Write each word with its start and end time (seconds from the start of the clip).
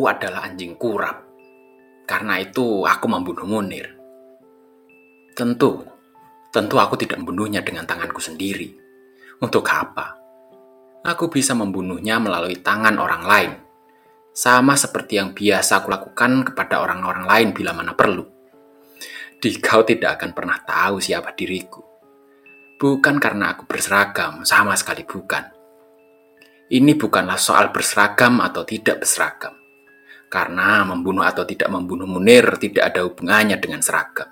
Aku 0.00 0.08
adalah 0.08 0.48
anjing 0.48 0.80
kurap. 0.80 1.28
Karena 2.08 2.40
itu 2.40 2.88
aku 2.88 3.04
membunuh 3.04 3.44
Munir. 3.44 3.84
Tentu, 5.36 5.84
tentu 6.48 6.80
aku 6.80 6.96
tidak 6.96 7.20
membunuhnya 7.20 7.60
dengan 7.60 7.84
tanganku 7.84 8.16
sendiri. 8.16 8.72
Untuk 9.44 9.68
apa? 9.68 10.16
Aku 11.04 11.28
bisa 11.28 11.52
membunuhnya 11.52 12.16
melalui 12.16 12.64
tangan 12.64 12.96
orang 12.96 13.22
lain. 13.28 13.52
Sama 14.32 14.72
seperti 14.72 15.20
yang 15.20 15.36
biasa 15.36 15.84
aku 15.84 15.92
lakukan 15.92 16.48
kepada 16.48 16.80
orang-orang 16.80 17.28
lain 17.28 17.48
bila 17.52 17.76
mana 17.76 17.92
perlu. 17.92 18.24
Di 19.36 19.52
kau 19.60 19.84
tidak 19.84 20.16
akan 20.16 20.32
pernah 20.32 20.56
tahu 20.64 20.96
siapa 20.96 21.36
diriku. 21.36 21.84
Bukan 22.80 23.20
karena 23.20 23.52
aku 23.52 23.68
berseragam, 23.68 24.48
sama 24.48 24.72
sekali 24.80 25.04
bukan 25.04 25.60
ini 26.70 26.94
bukanlah 26.96 27.36
soal 27.36 27.68
berseragam 27.68 28.38
atau 28.40 28.62
tidak 28.62 29.02
berseragam. 29.02 29.59
Karena 30.30 30.86
membunuh 30.86 31.26
atau 31.26 31.42
tidak 31.42 31.66
membunuh 31.74 32.06
Munir 32.06 32.54
tidak 32.62 32.94
ada 32.94 33.02
hubungannya 33.02 33.58
dengan 33.58 33.82
seragam. 33.82 34.30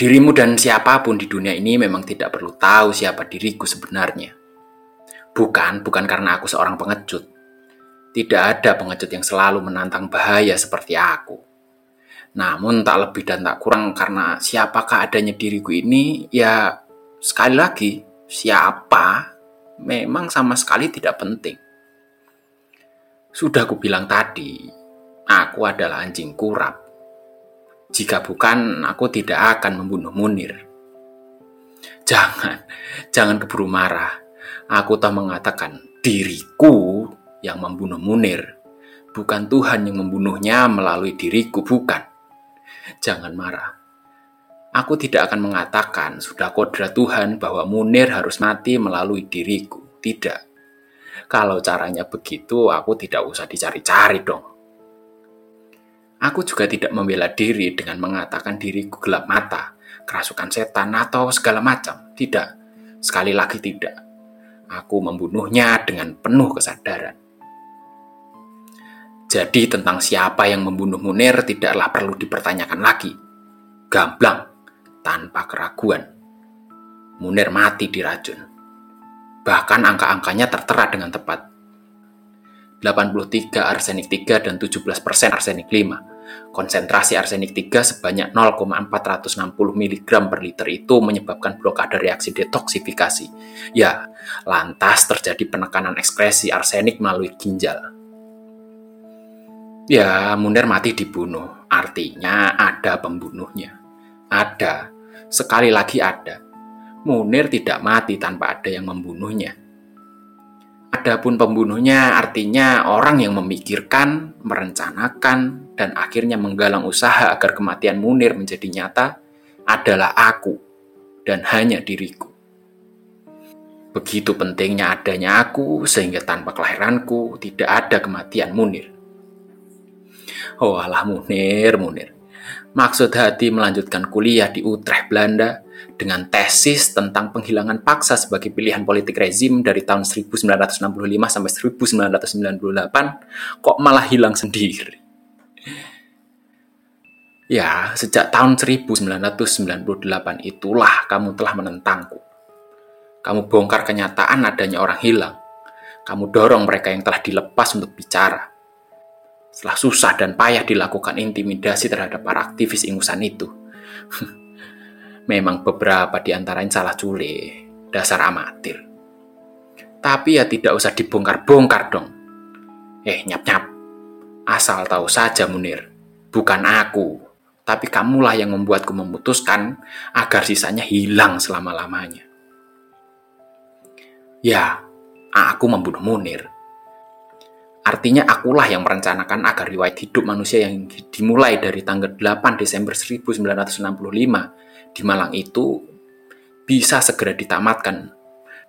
Dirimu 0.00 0.32
dan 0.32 0.56
siapa 0.56 1.04
pun 1.04 1.20
di 1.20 1.28
dunia 1.28 1.52
ini 1.52 1.76
memang 1.76 2.00
tidak 2.08 2.32
perlu 2.32 2.56
tahu 2.56 2.88
siapa 2.96 3.28
diriku 3.28 3.68
sebenarnya. 3.68 4.32
Bukan, 5.36 5.84
bukan 5.84 6.08
karena 6.08 6.40
aku 6.40 6.48
seorang 6.48 6.80
pengecut. 6.80 7.28
Tidak 8.16 8.40
ada 8.40 8.80
pengecut 8.80 9.12
yang 9.12 9.20
selalu 9.20 9.60
menantang 9.60 10.08
bahaya 10.08 10.56
seperti 10.56 10.96
aku. 10.96 11.36
Namun 12.32 12.80
tak 12.80 12.96
lebih 12.96 13.28
dan 13.28 13.44
tak 13.44 13.60
kurang 13.60 13.92
karena 13.92 14.40
siapakah 14.40 15.04
adanya 15.04 15.36
diriku 15.36 15.68
ini, 15.68 16.32
ya 16.32 16.80
sekali 17.20 17.60
lagi, 17.60 18.00
siapa 18.24 19.36
memang 19.84 20.32
sama 20.32 20.56
sekali 20.56 20.88
tidak 20.88 21.20
penting. 21.20 21.60
Sudah 23.30 23.62
aku 23.62 23.78
bilang 23.78 24.10
tadi, 24.10 24.66
aku 25.22 25.62
adalah 25.62 26.02
anjing 26.02 26.34
kurap. 26.34 26.82
Jika 27.90 28.22
bukan, 28.26 28.82
aku 28.82 29.06
tidak 29.10 29.58
akan 29.58 29.82
membunuh 29.82 30.10
Munir. 30.10 30.66
Jangan, 32.02 32.66
jangan 33.14 33.38
keburu 33.38 33.70
marah. 33.70 34.18
Aku 34.66 34.98
tak 34.98 35.14
mengatakan 35.14 35.78
diriku 36.02 37.06
yang 37.42 37.62
membunuh 37.62 38.02
Munir. 38.02 38.58
Bukan 39.10 39.46
Tuhan 39.46 39.86
yang 39.86 40.02
membunuhnya 40.02 40.66
melalui 40.66 41.14
diriku, 41.14 41.62
bukan. 41.62 42.02
Jangan 42.98 43.34
marah. 43.34 43.78
Aku 44.70 44.94
tidak 44.94 45.30
akan 45.30 45.50
mengatakan 45.50 46.22
sudah 46.22 46.50
kodrat 46.54 46.94
Tuhan 46.94 47.42
bahwa 47.42 47.62
Munir 47.66 48.10
harus 48.10 48.42
mati 48.42 48.78
melalui 48.78 49.26
diriku. 49.26 49.82
Tidak. 49.98 50.49
Kalau 51.30 51.62
caranya 51.62 52.10
begitu, 52.10 52.74
aku 52.74 52.98
tidak 52.98 53.22
usah 53.22 53.46
dicari-cari 53.46 54.18
dong. 54.26 54.42
Aku 56.26 56.42
juga 56.42 56.66
tidak 56.66 56.90
membela 56.90 57.30
diri 57.30 57.70
dengan 57.70 58.02
mengatakan 58.02 58.58
diriku 58.58 58.98
gelap 58.98 59.30
mata, 59.30 59.78
kerasukan 60.02 60.50
setan, 60.50 60.90
atau 60.90 61.30
segala 61.30 61.62
macam. 61.62 62.10
Tidak. 62.18 62.48
Sekali 62.98 63.30
lagi 63.30 63.62
tidak. 63.62 63.94
Aku 64.74 64.98
membunuhnya 64.98 65.78
dengan 65.86 66.18
penuh 66.18 66.50
kesadaran. 66.50 67.14
Jadi 69.30 69.70
tentang 69.70 70.02
siapa 70.02 70.50
yang 70.50 70.66
membunuh 70.66 70.98
Munir 70.98 71.46
tidaklah 71.46 71.94
perlu 71.94 72.18
dipertanyakan 72.18 72.80
lagi. 72.82 73.14
Gamblang 73.86 74.50
tanpa 75.06 75.46
keraguan. 75.46 76.02
Munir 77.22 77.54
mati 77.54 77.86
diracun. 77.86 78.59
Bahkan 79.50 79.82
angka-angkanya 79.82 80.46
tertera 80.46 80.86
dengan 80.86 81.10
tepat. 81.10 81.50
83 82.78 83.58
arsenik 83.58 84.06
3 84.06 84.46
dan 84.46 84.62
17% 84.62 84.78
arsenik 85.34 85.66
5. 85.66 86.54
Konsentrasi 86.54 87.18
arsenik 87.18 87.50
3 87.50 87.82
sebanyak 87.82 88.30
0,460 88.30 89.50
mg 89.74 90.06
per 90.06 90.38
liter 90.38 90.66
itu 90.70 91.02
menyebabkan 91.02 91.58
blokade 91.58 91.98
reaksi 91.98 92.30
detoksifikasi. 92.30 93.26
Ya, 93.74 94.06
lantas 94.46 95.10
terjadi 95.10 95.42
penekanan 95.50 95.98
ekskresi 95.98 96.54
arsenik 96.54 97.02
melalui 97.02 97.34
ginjal. 97.34 97.90
Ya, 99.90 100.38
Munir 100.38 100.70
mati 100.70 100.94
dibunuh. 100.94 101.66
Artinya 101.66 102.54
ada 102.54 103.02
pembunuhnya. 103.02 103.74
Ada. 104.30 104.94
Sekali 105.26 105.74
lagi 105.74 105.98
ada. 105.98 106.49
Munir 107.00 107.48
tidak 107.48 107.80
mati 107.80 108.20
tanpa 108.20 108.60
ada 108.60 108.68
yang 108.68 108.84
membunuhnya. 108.84 109.56
Adapun 110.90 111.40
pembunuhnya 111.40 112.18
artinya 112.18 112.92
orang 112.92 113.24
yang 113.24 113.32
memikirkan, 113.40 114.36
merencanakan, 114.44 115.72
dan 115.78 115.96
akhirnya 115.96 116.36
menggalang 116.36 116.84
usaha 116.84 117.32
agar 117.32 117.56
kematian 117.56 117.96
Munir 117.96 118.36
menjadi 118.36 118.68
nyata 118.68 119.06
adalah 119.64 120.12
aku 120.12 120.58
dan 121.24 121.40
hanya 121.48 121.80
diriku. 121.80 122.28
Begitu 123.96 124.36
pentingnya 124.36 124.92
adanya 124.92 125.40
aku 125.40 125.88
sehingga 125.88 126.20
tanpa 126.20 126.52
kelahiranku 126.52 127.40
tidak 127.40 127.70
ada 127.70 127.96
kematian 128.04 128.52
Munir. 128.52 128.92
Oh 130.60 130.76
alah 130.76 131.08
Munir, 131.08 131.80
Munir. 131.80 132.12
Maksud 132.76 133.08
hati 133.16 133.48
melanjutkan 133.48 134.06
kuliah 134.12 134.52
di 134.52 134.60
Utrecht, 134.62 135.08
Belanda 135.08 135.64
dengan 136.00 136.32
tesis 136.32 136.96
tentang 136.96 137.28
penghilangan 137.28 137.84
paksa 137.84 138.16
sebagai 138.16 138.48
pilihan 138.48 138.88
politik 138.88 139.20
rezim 139.20 139.60
dari 139.60 139.84
tahun 139.84 140.08
1965 140.08 140.80
sampai 141.28 141.52
1998 141.52 143.60
kok 143.60 143.76
malah 143.76 144.08
hilang 144.08 144.32
sendiri. 144.32 144.96
Ya, 147.52 147.92
sejak 147.92 148.32
tahun 148.32 148.56
1998 148.56 150.40
itulah 150.48 151.04
kamu 151.04 151.36
telah 151.36 151.52
menentangku. 151.52 152.16
Kamu 153.20 153.52
bongkar 153.52 153.84
kenyataan 153.84 154.40
adanya 154.48 154.80
orang 154.80 155.04
hilang. 155.04 155.36
Kamu 156.08 156.32
dorong 156.32 156.64
mereka 156.64 156.88
yang 156.88 157.04
telah 157.04 157.20
dilepas 157.20 157.76
untuk 157.76 157.92
bicara 157.92 158.48
setelah 159.50 159.76
susah 159.76 160.14
dan 160.14 160.38
payah 160.38 160.62
dilakukan 160.62 161.18
intimidasi 161.18 161.90
terhadap 161.90 162.22
para 162.22 162.48
aktivis 162.48 162.86
ingusan 162.86 163.20
itu. 163.20 163.50
Memang 165.28 165.60
beberapa 165.60 166.22
di 166.24 166.32
antaranya 166.32 166.80
salah 166.80 166.96
cule, 166.96 167.68
dasar 167.92 168.24
amatir. 168.24 168.80
Tapi 170.00 170.40
ya 170.40 170.48
tidak 170.48 170.72
usah 170.76 170.96
dibongkar-bongkar 170.96 171.82
dong. 171.92 172.08
Eh, 173.04 173.24
nyap-nyap. 173.28 173.64
Asal 174.48 174.88
tahu 174.88 175.06
saja 175.06 175.44
Munir, 175.44 175.92
bukan 176.32 176.64
aku, 176.64 177.20
tapi 177.62 177.86
kamulah 177.86 178.34
yang 178.34 178.56
membuatku 178.56 178.90
memutuskan 178.96 179.76
agar 180.16 180.42
sisanya 180.42 180.82
hilang 180.82 181.36
selama-lamanya. 181.36 182.24
Ya, 184.40 184.80
aku 185.36 185.68
membunuh 185.68 186.00
Munir 186.00 186.48
Artinya 187.80 188.28
akulah 188.28 188.68
yang 188.68 188.84
merencanakan 188.84 189.48
agar 189.48 189.66
riwayat 189.66 189.96
hidup 189.96 190.28
manusia 190.28 190.68
yang 190.68 190.84
dimulai 191.08 191.56
dari 191.56 191.80
tanggal 191.80 192.12
8 192.12 192.60
Desember 192.60 192.92
1965 192.92 193.80
di 194.94 195.02
Malang 195.02 195.32
itu 195.34 195.80
bisa 196.68 197.02
segera 197.02 197.34
ditamatkan. 197.34 198.14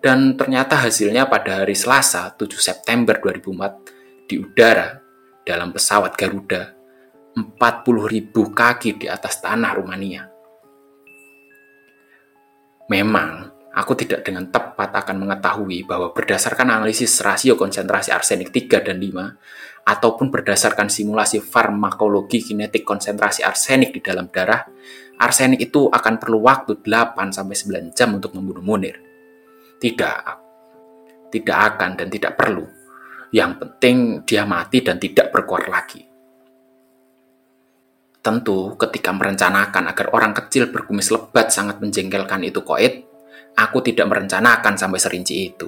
Dan 0.01 0.33
ternyata 0.33 0.81
hasilnya 0.81 1.29
pada 1.29 1.61
hari 1.61 1.77
Selasa 1.77 2.33
7 2.33 2.57
September 2.57 3.21
2004 3.21 4.25
di 4.25 4.41
udara 4.41 4.97
dalam 5.45 5.69
pesawat 5.69 6.17
Garuda 6.17 6.73
40.000 7.37 8.33
kaki 8.33 8.97
di 8.97 9.05
atas 9.05 9.37
tanah 9.45 9.77
Rumania. 9.77 10.25
Memang 12.89 13.50
aku 13.71 13.95
tidak 13.95 14.27
dengan 14.27 14.51
tepat 14.51 14.91
akan 14.91 15.27
mengetahui 15.27 15.87
bahwa 15.87 16.11
berdasarkan 16.11 16.75
analisis 16.75 17.23
rasio 17.23 17.55
konsentrasi 17.55 18.11
arsenik 18.11 18.51
3 18.51 18.83
dan 18.83 18.99
5, 18.99 19.87
ataupun 19.87 20.29
berdasarkan 20.29 20.91
simulasi 20.91 21.41
farmakologi 21.41 22.43
kinetik 22.43 22.85
konsentrasi 22.85 23.41
arsenik 23.41 23.95
di 23.95 24.01
dalam 24.03 24.29
darah, 24.29 24.67
arsenik 25.17 25.71
itu 25.71 25.89
akan 25.89 26.21
perlu 26.21 26.43
waktu 26.43 26.83
8-9 26.83 27.95
jam 27.95 28.09
untuk 28.13 28.35
membunuh 28.37 28.61
Munir. 28.61 28.99
Tidak, 29.81 30.21
tidak 31.33 31.57
akan 31.73 31.89
dan 31.97 32.07
tidak 32.11 32.37
perlu. 32.37 32.65
Yang 33.31 33.51
penting 33.63 33.97
dia 34.27 34.43
mati 34.43 34.83
dan 34.83 34.99
tidak 34.99 35.31
berkuar 35.31 35.71
lagi. 35.71 36.03
Tentu 38.21 38.77
ketika 38.77 39.09
merencanakan 39.09 39.89
agar 39.89 40.13
orang 40.13 40.37
kecil 40.37 40.69
berkumis 40.69 41.09
lebat 41.09 41.49
sangat 41.49 41.81
menjengkelkan 41.81 42.45
itu 42.45 42.61
koit, 42.61 43.10
Aku 43.57 43.83
tidak 43.83 44.07
merencanakan 44.07 44.79
sampai 44.79 44.99
serinci 44.99 45.35
itu. 45.53 45.67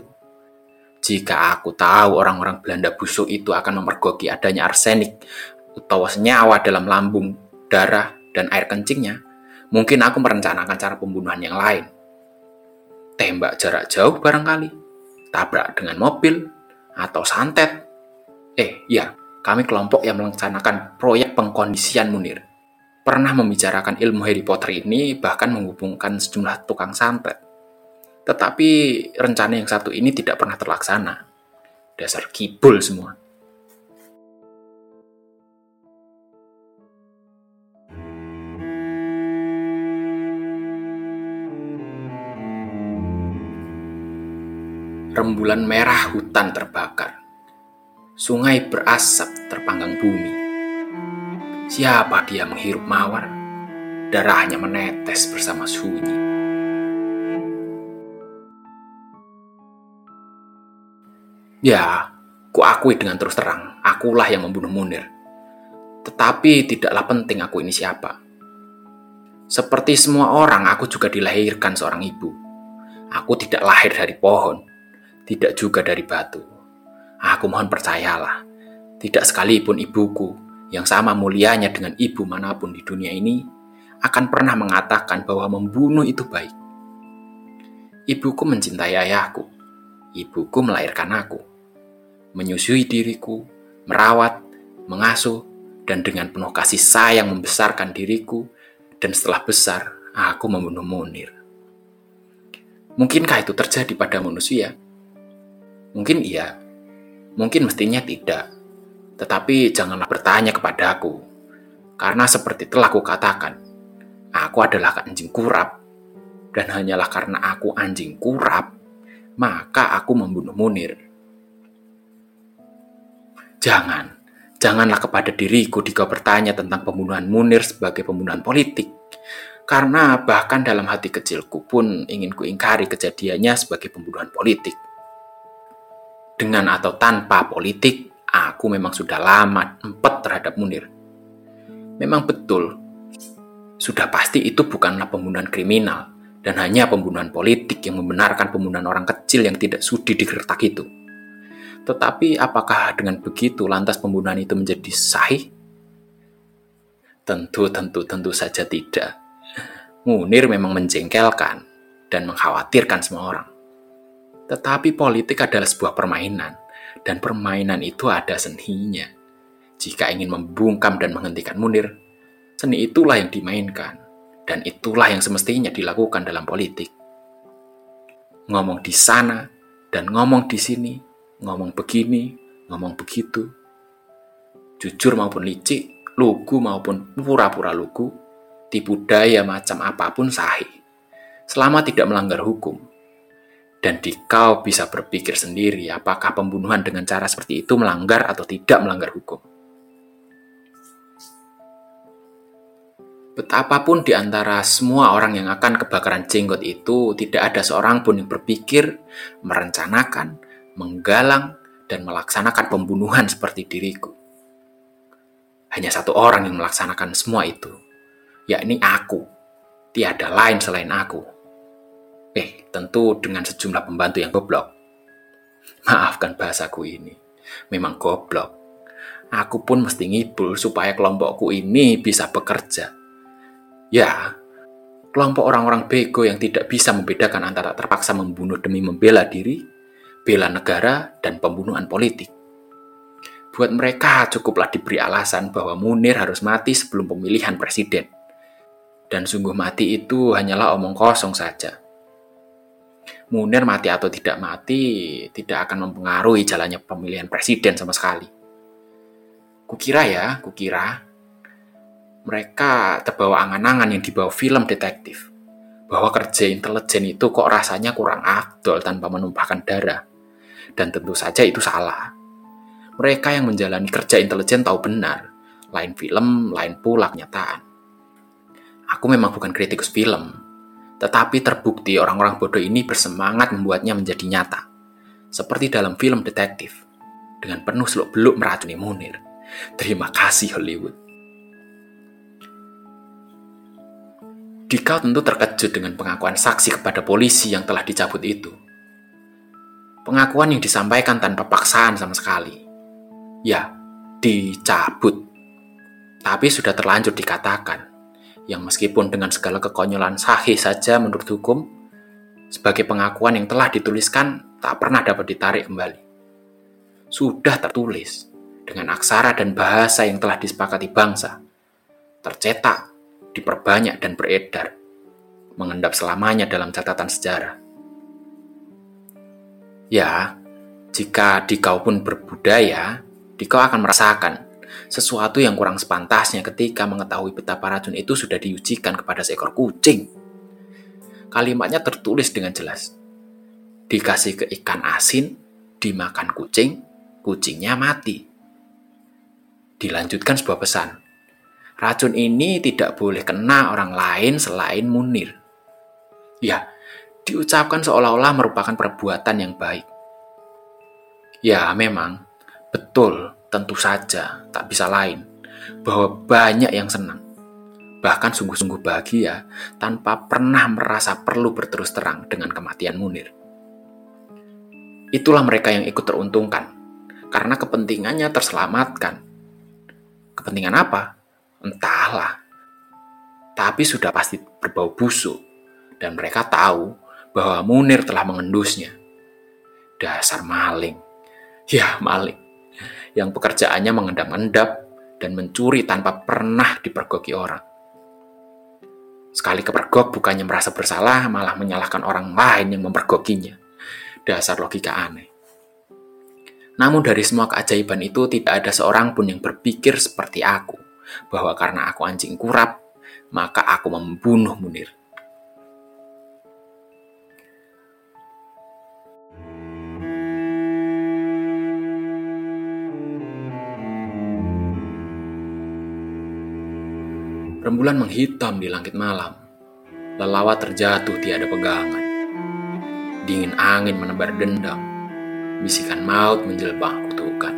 Jika 1.03 1.51
aku 1.59 1.75
tahu 1.75 2.15
orang-orang 2.15 2.63
Belanda 2.63 2.95
busuk 2.95 3.27
itu 3.27 3.51
akan 3.51 3.83
memergoki 3.83 4.31
adanya 4.31 4.71
arsenik 4.71 5.19
atau 5.75 6.07
senyawa 6.07 6.63
dalam 6.63 6.87
lambung, 6.87 7.35
darah, 7.67 8.15
dan 8.31 8.47
air 8.55 8.71
kencingnya, 8.71 9.19
mungkin 9.75 9.99
aku 9.99 10.23
merencanakan 10.23 10.77
cara 10.79 10.95
pembunuhan 10.95 11.43
yang 11.43 11.59
lain. 11.59 11.85
Tembak 13.19 13.59
jarak 13.59 13.91
jauh 13.91 14.17
barangkali, 14.17 14.71
tabrak 15.29 15.75
dengan 15.75 15.99
mobil, 15.99 16.47
atau 16.95 17.27
santet. 17.27 17.83
Eh, 18.55 18.87
ya, 18.87 19.11
kami 19.43 19.67
kelompok 19.67 20.07
yang 20.07 20.23
melaksanakan 20.23 20.95
proyek 20.95 21.35
pengkondisian 21.35 22.15
Munir. 22.15 22.47
Pernah 23.03 23.35
membicarakan 23.35 23.99
ilmu 23.99 24.23
Harry 24.23 24.47
Potter 24.47 24.79
ini, 24.79 25.19
bahkan 25.19 25.51
menghubungkan 25.51 26.15
sejumlah 26.15 26.63
tukang 26.63 26.95
santet. 26.95 27.42
Tetapi 28.23 28.69
rencana 29.19 29.59
yang 29.59 29.67
satu 29.67 29.91
ini 29.91 30.15
tidak 30.15 30.39
pernah 30.39 30.55
terlaksana. 30.55 31.15
Dasar 31.99 32.31
kibul 32.31 32.79
semua. 32.79 33.23
rembulan 45.13 45.61
merah 45.63 46.09
hutan 46.09 46.49
terbakar. 46.49 47.21
Sungai 48.17 48.65
berasap 48.65 49.29
terpanggang 49.47 50.01
bumi. 50.01 50.33
Siapa 51.69 52.25
dia 52.25 52.49
menghirup 52.49 52.81
mawar? 52.81 53.29
Darahnya 54.09 54.57
menetes 54.57 55.29
bersama 55.29 55.65
sunyi. 55.65 56.32
Ya, 61.63 62.11
ku 62.51 62.59
akui 62.59 62.99
dengan 62.99 63.15
terus 63.15 63.39
terang, 63.39 63.79
akulah 63.79 64.27
yang 64.27 64.43
membunuh 64.43 64.67
Munir. 64.67 65.07
Tetapi 66.03 66.67
tidaklah 66.67 67.07
penting 67.07 67.39
aku 67.39 67.63
ini 67.63 67.71
siapa. 67.71 68.19
Seperti 69.47 69.95
semua 69.95 70.35
orang, 70.35 70.67
aku 70.67 70.91
juga 70.91 71.07
dilahirkan 71.07 71.71
seorang 71.71 72.03
ibu. 72.03 72.27
Aku 73.15 73.39
tidak 73.39 73.63
lahir 73.63 73.95
dari 73.95 74.11
pohon, 74.19 74.59
tidak 75.23 75.55
juga 75.55 75.79
dari 75.79 76.03
batu. 76.03 76.43
Aku 77.23 77.47
mohon 77.47 77.71
percayalah, 77.71 78.43
tidak 78.99 79.23
sekalipun 79.23 79.79
ibuku 79.79 80.35
yang 80.67 80.83
sama 80.83 81.15
mulianya 81.15 81.71
dengan 81.71 81.95
ibu 81.95 82.27
mana 82.27 82.59
pun 82.59 82.75
di 82.75 82.83
dunia 82.83 83.15
ini 83.15 83.39
akan 84.03 84.27
pernah 84.27 84.59
mengatakan 84.59 85.23
bahwa 85.23 85.47
membunuh 85.47 86.03
itu 86.03 86.27
baik. 86.27 86.51
Ibuku 88.03 88.43
mencintai 88.43 88.99
ayahku. 88.99 89.47
Ibuku 90.11 90.59
melahirkan 90.59 91.09
aku. 91.15 91.52
Menyusui 92.33 92.89
diriku, 92.89 93.45
merawat, 93.85 94.41
mengasuh, 94.89 95.45
dan 95.85 96.01
dengan 96.01 96.33
penuh 96.33 96.49
kasih 96.49 96.81
sayang 96.81 97.29
membesarkan 97.29 97.93
diriku, 97.93 98.49
dan 98.97 99.13
setelah 99.13 99.45
besar, 99.45 99.93
aku 100.15 100.45
membunuh 100.49 100.85
Munir. 100.85 101.29
Mungkinkah 102.93 103.41
itu 103.41 103.53
terjadi 103.57 103.93
pada 103.97 104.21
manusia? 104.21 104.77
Mungkin 105.93 106.21
iya, 106.25 106.57
mungkin 107.37 107.69
mestinya 107.69 108.01
tidak. 108.01 108.49
Tetapi 109.17 109.69
janganlah 109.69 110.09
bertanya 110.09 110.49
kepadaku, 110.53 111.21
karena 111.97 112.25
seperti 112.25 112.65
telah 112.65 112.89
aku 112.89 113.01
katakan, 113.05 113.53
aku 114.33 114.57
adalah 114.65 115.05
anjing 115.05 115.29
kurap, 115.29 115.81
dan 116.53 116.69
hanyalah 116.69 117.09
karena 117.09 117.37
aku 117.41 117.73
anjing 117.77 118.17
kurap, 118.17 118.73
maka 119.37 119.93
aku 119.97 120.17
membunuh 120.17 120.53
Munir. 120.53 121.12
Jangan, 123.63 124.11
janganlah 124.59 124.99
kepada 124.99 125.31
diriku 125.31 125.79
jika 125.79 126.03
bertanya 126.03 126.51
tentang 126.51 126.83
pembunuhan 126.83 127.23
Munir 127.31 127.63
sebagai 127.63 128.03
pembunuhan 128.03 128.43
politik, 128.43 128.91
karena 129.63 130.19
bahkan 130.19 130.67
dalam 130.67 130.83
hati 130.91 131.07
kecilku 131.07 131.63
pun 131.63 132.03
ingin 132.11 132.35
kuingkari 132.35 132.91
kejadiannya 132.91 133.55
sebagai 133.55 133.87
pembunuhan 133.87 134.27
politik 134.35 134.75
dengan 136.33 136.75
atau 136.75 136.99
tanpa 136.99 137.47
politik, 137.47 138.25
aku 138.27 138.65
memang 138.67 138.91
sudah 138.91 139.15
lama 139.21 139.79
empat 139.79 140.13
terhadap 140.25 140.53
Munir. 140.59 140.89
Memang 142.01 142.27
betul, 142.27 142.73
sudah 143.79 144.11
pasti 144.11 144.43
itu 144.43 144.65
bukanlah 144.65 145.07
pembunuhan 145.07 145.47
kriminal 145.47 146.11
dan 146.43 146.59
hanya 146.59 146.91
pembunuhan 146.91 147.31
politik 147.31 147.79
yang 147.85 148.01
membenarkan 148.01 148.51
pembunuhan 148.51 148.83
orang 148.89 149.07
kecil 149.07 149.47
yang 149.47 149.55
tidak 149.55 149.85
sudi 149.85 150.19
digertak 150.19 150.59
itu. 150.65 150.83
Tetapi 151.83 152.39
apakah 152.39 152.95
dengan 152.95 153.19
begitu 153.19 153.67
lantas 153.67 153.99
pembunuhan 153.99 154.39
itu 154.39 154.55
menjadi 154.55 154.91
sahih? 154.91 155.51
Tentu, 157.23 157.67
tentu, 157.71 158.03
tentu 158.07 158.31
saja 158.31 158.63
tidak. 158.63 159.19
Munir 160.03 160.47
memang 160.51 160.75
menjengkelkan 160.75 161.63
dan 162.11 162.27
mengkhawatirkan 162.27 162.99
semua 162.99 163.23
orang. 163.31 163.47
Tetapi 164.47 164.91
politik 164.91 165.39
adalah 165.39 165.63
sebuah 165.63 165.95
permainan, 165.95 166.51
dan 167.07 167.23
permainan 167.23 167.79
itu 167.79 168.11
ada 168.11 168.35
seninya. 168.35 169.07
Jika 169.79 170.11
ingin 170.11 170.31
membungkam 170.31 170.99
dan 170.99 171.15
menghentikan 171.15 171.55
Munir, 171.55 171.95
seni 172.59 172.83
itulah 172.83 173.19
yang 173.19 173.31
dimainkan, 173.31 173.99
dan 174.43 174.59
itulah 174.67 175.07
yang 175.07 175.23
semestinya 175.23 175.71
dilakukan 175.71 176.27
dalam 176.27 176.43
politik. 176.43 176.91
Ngomong 178.51 178.83
di 178.83 178.91
sana 178.91 179.47
dan 179.87 180.11
ngomong 180.11 180.51
di 180.51 180.59
sini, 180.59 180.93
ngomong 181.43 181.75
begini, 181.75 182.31
ngomong 182.71 182.95
begitu. 182.95 183.51
Jujur 184.79 185.19
maupun 185.19 185.43
licik, 185.43 186.15
lugu 186.15 186.63
maupun 186.63 187.11
pura-pura 187.13 187.75
lugu, 187.75 188.07
tipu 188.71 189.03
daya 189.03 189.43
macam 189.43 189.83
apa 189.83 190.15
pun 190.15 190.31
sahih. 190.31 190.71
Selama 191.43 191.83
tidak 191.83 192.07
melanggar 192.07 192.39
hukum, 192.41 192.79
dan 193.83 193.99
di 193.99 194.15
kau 194.23 194.63
bisa 194.63 194.87
berpikir 194.87 195.35
sendiri 195.35 195.91
apakah 195.91 196.31
pembunuhan 196.31 196.79
dengan 196.79 197.03
cara 197.03 197.27
seperti 197.27 197.67
itu 197.67 197.75
melanggar 197.75 198.23
atau 198.31 198.47
tidak 198.47 198.79
melanggar 198.79 199.11
hukum. 199.11 199.43
Betapapun 203.33 204.05
di 204.05 204.13
antara 204.13 204.61
semua 204.61 205.17
orang 205.17 205.41
yang 205.41 205.49
akan 205.49 205.81
kebakaran 205.81 206.29
jenggot 206.29 206.61
itu, 206.61 207.17
tidak 207.17 207.49
ada 207.49 207.65
seorang 207.65 208.05
pun 208.05 208.21
yang 208.21 208.29
berpikir, 208.29 209.01
merencanakan, 209.41 210.37
menggalang, 210.75 211.57
dan 211.87 212.07
melaksanakan 212.07 212.73
pembunuhan 212.73 213.29
seperti 213.29 213.69
diriku. 213.69 214.09
Hanya 215.73 215.89
satu 215.89 216.13
orang 216.13 216.45
yang 216.45 216.57
melaksanakan 216.57 217.13
semua 217.13 217.45
itu, 217.45 217.69
yakni 218.49 218.77
aku. 218.81 219.25
Tiada 219.93 220.33
lain 220.33 220.57
selain 220.57 220.89
aku. 220.89 221.21
Eh, 222.33 222.65
tentu 222.73 223.21
dengan 223.21 223.45
sejumlah 223.45 223.85
pembantu 223.85 224.17
yang 224.25 224.33
goblok. 224.33 224.73
Maafkan 225.85 226.33
bahasaku 226.33 226.81
ini. 226.89 227.13
Memang 227.69 228.01
goblok. 228.01 228.57
Aku 229.29 229.61
pun 229.61 229.85
mesti 229.85 230.09
ngibul 230.09 230.57
supaya 230.57 230.97
kelompokku 230.97 231.53
ini 231.53 232.01
bisa 232.01 232.29
bekerja. 232.29 232.89
Ya, 233.93 234.33
kelompok 235.13 235.45
orang-orang 235.45 235.85
bego 235.85 236.25
yang 236.25 236.41
tidak 236.41 236.65
bisa 236.69 236.89
membedakan 236.89 237.53
antara 237.53 237.77
terpaksa 237.77 238.17
membunuh 238.17 238.57
demi 238.57 238.81
membela 238.81 239.25
diri, 239.29 239.61
bela 240.23 240.47
negara, 240.47 241.19
dan 241.19 241.37
pembunuhan 241.37 241.85
politik. 241.87 242.31
Buat 243.53 243.69
mereka 243.69 244.25
cukuplah 244.33 244.71
diberi 244.73 244.97
alasan 244.97 245.53
bahwa 245.53 245.77
Munir 245.77 246.17
harus 246.17 246.41
mati 246.41 246.73
sebelum 246.73 247.13
pemilihan 247.13 247.53
presiden. 247.53 248.09
Dan 249.05 249.29
sungguh 249.29 249.53
mati 249.53 249.93
itu 249.93 250.33
hanyalah 250.33 250.73
omong 250.73 250.97
kosong 250.97 251.37
saja. 251.37 251.77
Munir 253.29 253.61
mati 253.61 253.93
atau 253.93 254.09
tidak 254.09 254.41
mati 254.41 254.81
tidak 255.29 255.69
akan 255.69 255.85
mempengaruhi 255.85 256.41
jalannya 256.41 256.81
pemilihan 256.81 257.29
presiden 257.29 257.77
sama 257.77 257.93
sekali. 257.93 258.25
Kukira 259.69 260.01
ya, 260.09 260.41
kukira 260.41 261.13
mereka 262.23 263.03
terbawa 263.03 263.43
angan-angan 263.45 263.93
yang 263.93 264.01
dibawa 264.01 264.31
film 264.33 264.63
detektif. 264.65 265.29
Bahwa 265.85 266.09
kerja 266.09 266.49
intelijen 266.49 267.05
itu 267.05 267.29
kok 267.29 267.45
rasanya 267.45 267.93
kurang 267.93 268.25
afdol 268.25 268.81
tanpa 268.81 269.13
menumpahkan 269.13 269.61
darah. 269.61 270.12
Dan 270.73 270.89
tentu 270.89 271.13
saja 271.13 271.45
itu 271.45 271.61
salah. 271.61 272.13
Mereka 272.97 273.33
yang 273.33 273.49
menjalani 273.49 273.89
kerja 273.89 274.21
intelijen 274.21 274.61
tahu 274.61 274.81
benar, 274.81 275.33
lain 275.73 275.97
film, 275.97 276.53
lain 276.53 276.77
pula 276.81 277.09
kenyataan. 277.09 277.59
Aku 278.93 279.09
memang 279.09 279.33
bukan 279.33 279.49
kritikus 279.49 279.89
film, 279.89 280.33
tetapi 281.01 281.41
terbukti 281.41 281.97
orang-orang 281.97 282.37
bodoh 282.37 282.61
ini 282.61 282.85
bersemangat 282.85 283.49
membuatnya 283.49 283.97
menjadi 283.97 284.25
nyata. 284.29 284.61
Seperti 285.33 285.73
dalam 285.73 285.97
film 285.97 286.21
detektif, 286.21 286.85
dengan 287.41 287.65
penuh 287.65 287.89
seluk-beluk 287.89 288.37
meracuni 288.37 288.77
Munir. 288.77 289.17
Terima 289.73 290.13
kasih 290.13 290.55
Hollywood. 290.55 290.95
Dikau 294.69 295.05
tentu 295.05 295.21
terkejut 295.21 295.69
dengan 295.69 295.93
pengakuan 295.93 296.33
saksi 296.33 296.81
kepada 296.81 297.05
polisi 297.05 297.53
yang 297.53 297.61
telah 297.61 297.85
dicabut 297.85 298.21
itu. 298.25 298.49
Pengakuan 300.03 300.51
yang 300.51 300.59
disampaikan 300.59 301.23
tanpa 301.23 301.47
paksaan 301.47 301.95
sama 301.95 302.11
sekali. 302.11 302.59
Ya, 303.47 303.71
dicabut. 304.19 305.23
Tapi 306.19 306.47
sudah 306.51 306.75
terlanjur 306.75 307.15
dikatakan 307.15 307.87
yang 308.51 308.63
meskipun 308.67 309.07
dengan 309.07 309.31
segala 309.31 309.63
kekonyolan 309.63 310.19
sahih 310.19 310.59
saja 310.59 310.99
menurut 310.99 311.27
hukum, 311.27 311.63
sebagai 312.51 312.83
pengakuan 312.83 313.39
yang 313.39 313.47
telah 313.47 313.71
dituliskan 313.71 314.59
tak 314.59 314.83
pernah 314.83 314.99
dapat 314.99 315.23
ditarik 315.23 315.71
kembali. 315.71 315.99
Sudah 317.07 317.55
tertulis, 317.63 318.27
dengan 318.67 318.91
aksara 318.91 319.31
dan 319.35 319.55
bahasa 319.55 320.03
yang 320.03 320.19
telah 320.19 320.35
disepakati 320.35 320.91
bangsa, 320.91 321.39
tercetak, 322.19 322.91
diperbanyak 323.31 324.03
dan 324.03 324.19
beredar, 324.19 324.75
mengendap 325.55 325.95
selamanya 325.95 326.43
dalam 326.43 326.75
catatan 326.75 327.07
sejarah. 327.07 327.62
Ya, 329.93 330.41
jika 330.89 331.45
dikau 331.45 331.85
pun 331.85 332.01
berbudaya, 332.01 333.05
dikau 333.37 333.61
akan 333.61 333.85
merasakan 333.85 334.33
sesuatu 334.89 335.37
yang 335.37 335.53
kurang 335.53 335.77
sepantasnya 335.77 336.41
ketika 336.41 336.89
mengetahui 336.89 337.37
betapa 337.37 337.69
racun 337.69 337.93
itu 337.93 338.17
sudah 338.17 338.41
diujikan 338.41 338.97
kepada 338.97 339.21
seekor 339.21 339.53
kucing. 339.53 340.09
Kalimatnya 341.29 341.85
tertulis 341.85 342.33
dengan 342.33 342.49
jelas. 342.57 342.97
Dikasih 343.85 344.33
ke 344.33 344.45
ikan 344.61 344.81
asin, 344.81 345.37
dimakan 345.77 346.33
kucing, 346.33 346.81
kucingnya 347.21 347.77
mati. 347.77 348.25
Dilanjutkan 349.77 350.41
sebuah 350.41 350.57
pesan. 350.57 350.89
Racun 351.77 352.17
ini 352.17 352.57
tidak 352.65 352.97
boleh 352.97 353.21
kena 353.21 353.69
orang 353.69 353.93
lain 353.93 354.41
selain 354.41 354.89
Munir. 354.89 355.37
Ya, 356.41 356.72
diucapkan 357.23 357.79
seolah-olah 357.79 358.31
merupakan 358.35 358.75
perbuatan 358.75 359.35
yang 359.39 359.53
baik. 359.55 359.87
Ya, 361.43 361.71
memang 361.75 362.23
betul, 362.71 363.35
tentu 363.51 363.75
saja 363.75 364.43
tak 364.51 364.71
bisa 364.71 364.87
lain 364.87 365.27
bahwa 365.83 366.23
banyak 366.23 366.71
yang 366.71 366.87
senang, 366.87 367.19
bahkan 367.99 368.31
sungguh-sungguh 368.31 368.79
bahagia 368.83 369.47
tanpa 369.79 370.27
pernah 370.27 370.67
merasa 370.71 371.19
perlu 371.23 371.51
berterus 371.51 371.91
terang 371.95 372.27
dengan 372.27 372.51
kematian 372.51 372.99
Munir. 372.99 373.31
Itulah 375.13 375.45
mereka 375.45 375.69
yang 375.69 375.85
ikut 375.85 376.03
teruntungkan 376.03 376.73
karena 377.29 377.53
kepentingannya 377.53 378.27
terselamatkan. 378.33 379.21
Kepentingan 380.33 380.73
apa? 380.73 381.13
Entahlah. 381.61 382.41
Tapi 383.53 383.85
sudah 383.85 384.09
pasti 384.09 384.41
berbau 384.41 384.97
busuk 384.97 385.37
dan 386.01 386.17
mereka 386.17 386.49
tahu 386.49 387.02
bahwa 387.33 387.65
Munir 387.65 388.05
telah 388.05 388.23
mengendusnya. 388.23 388.93
Dasar 389.97 390.45
maling. 390.45 390.95
Ya, 391.67 391.97
maling. 391.99 392.37
Yang 393.17 393.29
pekerjaannya 393.33 393.91
mengendap-endap 393.93 394.69
dan 395.17 395.33
mencuri 395.33 395.83
tanpa 395.83 396.21
pernah 396.21 396.77
dipergoki 396.79 397.33
orang. 397.33 397.61
Sekali 399.33 399.65
kepergok 399.65 400.13
bukannya 400.13 400.45
merasa 400.45 400.69
bersalah, 400.69 401.25
malah 401.25 401.57
menyalahkan 401.57 402.05
orang 402.05 402.37
lain 402.37 402.77
yang 402.77 402.85
mempergokinya. 402.85 403.57
Dasar 404.21 404.61
logika 404.61 404.93
aneh. 404.93 405.33
Namun 406.77 407.01
dari 407.05 407.21
semua 407.25 407.49
keajaiban 407.49 408.01
itu 408.01 408.29
tidak 408.29 408.61
ada 408.65 408.71
seorang 408.73 409.13
pun 409.13 409.29
yang 409.29 409.41
berpikir 409.41 409.97
seperti 409.97 410.41
aku, 410.41 410.77
bahwa 411.33 411.53
karena 411.57 411.89
aku 411.89 412.05
anjing 412.05 412.37
kurap, 412.37 412.81
maka 413.33 413.65
aku 413.65 413.93
membunuh 413.93 414.57
Munir. 414.57 414.89
Rembulan 427.63 427.95
menghitam 427.95 428.59
di 428.59 428.67
langit 428.67 428.91
malam. 428.91 429.39
Lelawat 430.19 430.67
terjatuh 430.67 431.15
tiada 431.23 431.47
pegangan. 431.47 432.03
Dingin 433.23 433.55
angin 433.55 433.95
menebar 434.03 434.35
dendam. 434.35 434.83
Bisikan 435.63 436.03
maut 436.03 436.43
menjelbang 436.43 437.07
kutukan. 437.07 437.55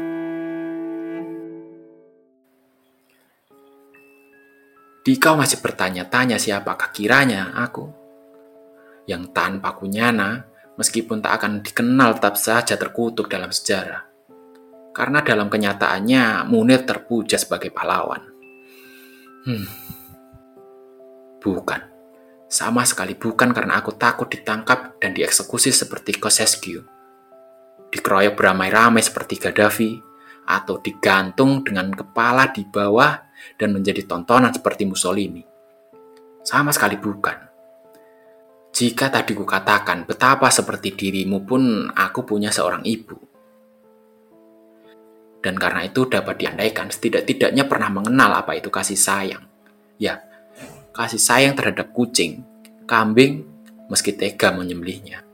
Dikau 5.02 5.34
masih 5.42 5.66
bertanya-tanya 5.66 6.38
siapakah 6.38 6.94
kiranya 6.94 7.58
aku. 7.58 7.90
Yang 9.10 9.34
tanpa 9.34 9.74
kunyana, 9.74 10.46
meskipun 10.78 11.26
tak 11.26 11.42
akan 11.42 11.66
dikenal 11.66 12.22
tetap 12.22 12.38
saja 12.38 12.78
terkutuk 12.78 13.26
dalam 13.26 13.50
sejarah. 13.50 14.06
Karena 14.94 15.26
dalam 15.26 15.50
kenyataannya 15.50 16.46
Munir 16.46 16.86
terpuja 16.86 17.42
sebagai 17.42 17.74
pahlawan. 17.74 18.22
Hmm, 19.46 19.66
Bukan. 21.46 21.82
Sama 22.50 22.82
sekali 22.90 23.14
bukan 23.14 23.54
karena 23.54 23.78
aku 23.78 23.94
takut 23.94 24.26
ditangkap 24.26 24.98
dan 24.98 25.14
dieksekusi 25.14 25.70
seperti 25.70 26.18
Kosescu. 26.18 26.82
Dikeroyok 27.94 28.34
beramai-ramai 28.34 29.06
seperti 29.06 29.38
Gaddafi, 29.38 30.02
atau 30.46 30.78
digantung 30.78 31.66
dengan 31.66 31.90
kepala 31.90 32.54
di 32.54 32.62
bawah 32.66 33.18
dan 33.58 33.74
menjadi 33.74 34.06
tontonan 34.06 34.54
seperti 34.54 34.86
Mussolini. 34.86 35.42
Sama 36.46 36.70
sekali 36.70 37.02
bukan. 37.02 37.38
Jika 38.76 39.10
tadi 39.10 39.34
kukatakan 39.34 40.06
betapa 40.06 40.52
seperti 40.54 40.94
dirimu 40.94 41.42
pun 41.42 41.90
aku 41.90 42.22
punya 42.22 42.54
seorang 42.54 42.86
ibu. 42.86 43.18
Dan 45.42 45.56
karena 45.58 45.86
itu 45.86 46.10
dapat 46.10 46.42
diandaikan 46.42 46.90
setidak-tidaknya 46.90 47.70
pernah 47.70 47.90
mengenal 47.90 48.46
apa 48.46 48.58
itu 48.58 48.70
kasih 48.70 48.98
sayang. 48.98 49.46
Ya, 49.96 50.20
kasih 50.96 51.20
sayang 51.20 51.60
terhadap 51.60 51.92
kucing, 51.92 52.48
kambing, 52.88 53.44
meski 53.92 54.16
tega 54.16 54.56
menyembelihnya. 54.56 55.28